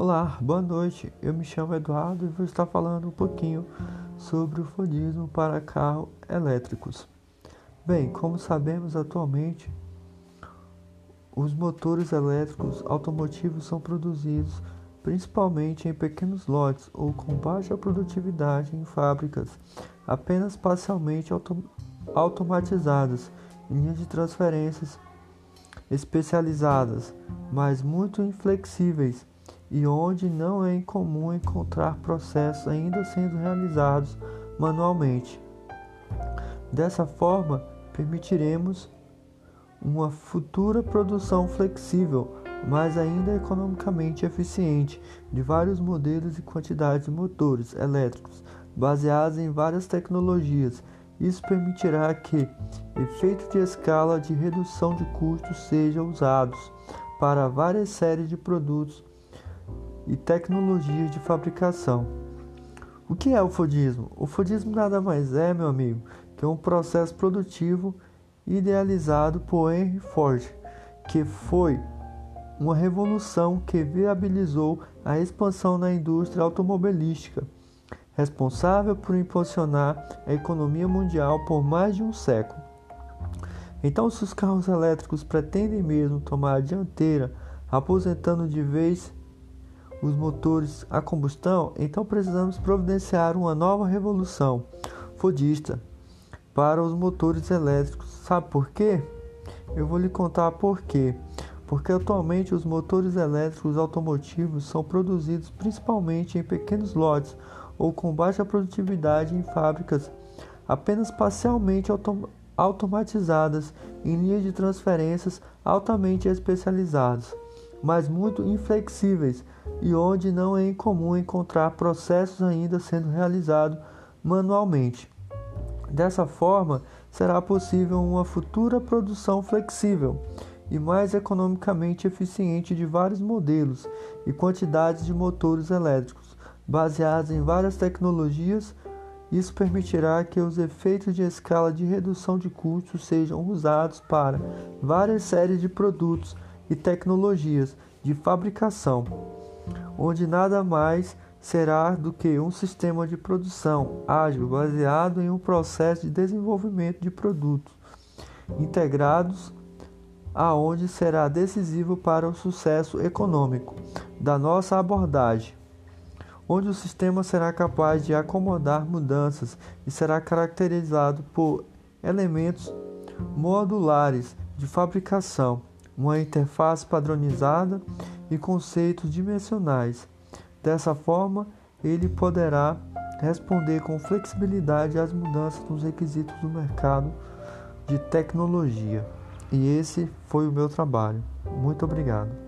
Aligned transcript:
Olá, 0.00 0.38
boa 0.40 0.62
noite. 0.62 1.12
Eu 1.20 1.34
me 1.34 1.44
chamo 1.44 1.74
Eduardo 1.74 2.24
e 2.24 2.28
vou 2.28 2.46
estar 2.46 2.66
falando 2.66 3.08
um 3.08 3.10
pouquinho 3.10 3.66
sobre 4.16 4.60
o 4.60 4.64
Fordismo 4.64 5.26
para 5.26 5.60
carros 5.60 6.08
elétricos. 6.28 7.08
Bem, 7.84 8.08
como 8.12 8.38
sabemos 8.38 8.94
atualmente, 8.94 9.68
os 11.34 11.52
motores 11.52 12.12
elétricos 12.12 12.80
automotivos 12.86 13.66
são 13.66 13.80
produzidos 13.80 14.62
principalmente 15.02 15.88
em 15.88 15.92
pequenos 15.92 16.46
lotes 16.46 16.88
ou 16.94 17.12
com 17.12 17.34
baixa 17.34 17.76
produtividade 17.76 18.76
em 18.76 18.84
fábricas 18.84 19.58
apenas 20.06 20.56
parcialmente 20.56 21.32
autom 21.32 21.64
automatizadas, 22.14 23.32
linhas 23.68 23.98
de 23.98 24.06
transferências 24.06 24.96
especializadas, 25.90 27.12
mas 27.50 27.82
muito 27.82 28.22
inflexíveis 28.22 29.26
e 29.70 29.86
onde 29.86 30.28
não 30.28 30.64
é 30.64 30.74
incomum 30.74 31.32
encontrar 31.32 31.96
processos 31.98 32.66
ainda 32.68 33.04
sendo 33.04 33.36
realizados 33.36 34.16
manualmente. 34.58 35.40
Dessa 36.72 37.06
forma, 37.06 37.62
permitiremos 37.92 38.90
uma 39.80 40.10
futura 40.10 40.82
produção 40.82 41.46
flexível, 41.46 42.36
mas 42.66 42.98
ainda 42.98 43.36
economicamente 43.36 44.26
eficiente, 44.26 45.00
de 45.32 45.42
vários 45.42 45.78
modelos 45.78 46.38
e 46.38 46.42
quantidades 46.42 47.06
de 47.06 47.12
motores 47.12 47.74
elétricos 47.74 48.42
baseados 48.76 49.38
em 49.38 49.50
várias 49.50 49.86
tecnologias. 49.86 50.82
Isso 51.20 51.42
permitirá 51.42 52.14
que 52.14 52.48
efeitos 52.96 53.48
de 53.48 53.58
escala 53.58 54.20
de 54.20 54.32
redução 54.32 54.94
de 54.94 55.04
custos 55.06 55.56
sejam 55.68 56.10
usados 56.10 56.72
para 57.18 57.48
várias 57.48 57.88
séries 57.88 58.28
de 58.28 58.36
produtos 58.36 59.04
e 60.08 60.16
tecnologias 60.16 61.10
de 61.10 61.18
fabricação. 61.18 62.06
O 63.08 63.14
que 63.14 63.32
é 63.32 63.42
o 63.42 63.48
Fordismo? 63.48 64.10
O 64.16 64.26
Fordismo 64.26 64.74
nada 64.74 65.00
mais 65.00 65.34
é, 65.34 65.54
meu 65.54 65.68
amigo, 65.68 66.02
que 66.36 66.44
um 66.44 66.56
processo 66.56 67.14
produtivo 67.14 67.94
idealizado 68.46 69.40
por 69.40 69.72
Henry 69.72 69.98
Ford, 69.98 70.42
que 71.08 71.24
foi 71.24 71.78
uma 72.58 72.74
revolução 72.74 73.62
que 73.64 73.82
viabilizou 73.82 74.80
a 75.04 75.18
expansão 75.18 75.78
na 75.78 75.92
indústria 75.92 76.42
automobilística, 76.42 77.44
responsável 78.12 78.96
por 78.96 79.14
impulsionar 79.14 80.22
a 80.26 80.34
economia 80.34 80.88
mundial 80.88 81.44
por 81.44 81.62
mais 81.62 81.94
de 81.94 82.02
um 82.02 82.12
século. 82.12 82.60
Então, 83.82 84.10
se 84.10 84.24
os 84.24 84.34
carros 84.34 84.66
elétricos 84.66 85.22
pretendem 85.22 85.82
mesmo 85.82 86.20
tomar 86.20 86.54
a 86.54 86.60
dianteira, 86.60 87.32
aposentando 87.70 88.48
de 88.48 88.60
vez 88.60 89.12
os 90.00 90.14
motores 90.14 90.86
a 90.88 91.00
combustão, 91.00 91.72
então 91.78 92.04
precisamos 92.04 92.58
providenciar 92.58 93.36
uma 93.36 93.54
nova 93.54 93.86
revolução 93.86 94.64
fordista 95.16 95.80
para 96.54 96.82
os 96.82 96.92
motores 96.92 97.50
elétricos. 97.50 98.08
Sabe 98.08 98.48
por 98.48 98.70
quê? 98.70 99.02
Eu 99.74 99.86
vou 99.86 99.98
lhe 99.98 100.08
contar 100.08 100.52
por 100.52 100.82
quê. 100.82 101.14
Porque 101.66 101.92
atualmente 101.92 102.54
os 102.54 102.64
motores 102.64 103.14
elétricos 103.14 103.76
automotivos 103.76 104.64
são 104.64 104.82
produzidos 104.82 105.50
principalmente 105.50 106.38
em 106.38 106.42
pequenos 106.42 106.94
lotes 106.94 107.36
ou 107.76 107.92
com 107.92 108.12
baixa 108.12 108.44
produtividade 108.44 109.34
em 109.34 109.42
fábricas 109.42 110.10
apenas 110.66 111.10
parcialmente 111.10 111.90
autom 111.90 112.28
automatizadas 112.56 113.72
em 114.04 114.16
linhas 114.16 114.42
de 114.42 114.50
transferências 114.50 115.40
altamente 115.64 116.26
especializadas 116.26 117.34
mas 117.82 118.08
muito 118.08 118.42
inflexíveis 118.42 119.44
e 119.80 119.94
onde 119.94 120.32
não 120.32 120.56
é 120.56 120.68
incomum 120.68 121.16
encontrar 121.16 121.72
processos 121.72 122.42
ainda 122.42 122.78
sendo 122.78 123.08
realizados 123.08 123.78
manualmente. 124.22 125.10
Dessa 125.90 126.26
forma, 126.26 126.82
será 127.10 127.40
possível 127.40 128.02
uma 128.02 128.24
futura 128.24 128.80
produção 128.80 129.42
flexível 129.42 130.20
e 130.70 130.78
mais 130.78 131.14
economicamente 131.14 132.06
eficiente 132.06 132.74
de 132.74 132.84
vários 132.84 133.20
modelos 133.20 133.88
e 134.26 134.32
quantidades 134.32 135.06
de 135.06 135.14
motores 135.14 135.70
elétricos, 135.70 136.36
baseados 136.66 137.30
em 137.30 137.40
várias 137.40 137.76
tecnologias. 137.76 138.74
Isso 139.32 139.54
permitirá 139.54 140.22
que 140.24 140.40
os 140.40 140.58
efeitos 140.58 141.14
de 141.14 141.22
escala 141.22 141.72
de 141.72 141.84
redução 141.84 142.38
de 142.38 142.50
custos 142.50 143.06
sejam 143.06 143.46
usados 143.46 144.00
para 144.00 144.40
várias 144.82 145.22
séries 145.22 145.60
de 145.60 145.68
produtos 145.68 146.36
e 146.70 146.76
tecnologias 146.76 147.76
de 148.02 148.14
fabricação, 148.14 149.04
onde 149.98 150.26
nada 150.26 150.62
mais 150.62 151.16
será 151.40 151.90
do 151.90 152.12
que 152.12 152.38
um 152.38 152.50
sistema 152.50 153.06
de 153.06 153.16
produção 153.16 154.02
ágil 154.06 154.48
baseado 154.48 155.22
em 155.22 155.30
um 155.30 155.38
processo 155.38 156.02
de 156.02 156.10
desenvolvimento 156.10 157.00
de 157.00 157.10
produtos 157.10 157.72
integrados 158.58 159.52
aonde 160.34 160.88
será 160.88 161.28
decisivo 161.28 161.96
para 161.96 162.28
o 162.28 162.34
sucesso 162.34 163.00
econômico 163.00 163.74
da 164.20 164.38
nossa 164.38 164.78
abordagem, 164.78 165.54
onde 166.48 166.68
o 166.68 166.74
sistema 166.74 167.22
será 167.22 167.52
capaz 167.52 168.04
de 168.06 168.14
acomodar 168.14 168.84
mudanças 168.84 169.58
e 169.86 169.90
será 169.90 170.20
caracterizado 170.20 171.22
por 171.32 171.64
elementos 172.02 172.72
modulares 173.36 174.36
de 174.56 174.66
fabricação 174.66 175.67
uma 175.98 176.20
interface 176.20 176.86
padronizada 176.86 177.82
e 178.30 178.38
conceitos 178.38 179.10
dimensionais. 179.10 180.08
Dessa 180.62 180.94
forma, 180.94 181.48
ele 181.82 182.08
poderá 182.08 182.76
responder 183.20 183.82
com 183.82 183.98
flexibilidade 183.98 184.96
às 184.96 185.12
mudanças 185.12 185.60
nos 185.68 185.82
requisitos 185.82 186.34
do 186.40 186.48
mercado 186.48 187.12
de 187.88 187.98
tecnologia. 187.98 189.04
E 189.50 189.76
esse 189.76 190.08
foi 190.26 190.46
o 190.46 190.52
meu 190.52 190.68
trabalho. 190.68 191.22
Muito 191.44 191.84
obrigado. 191.84 192.47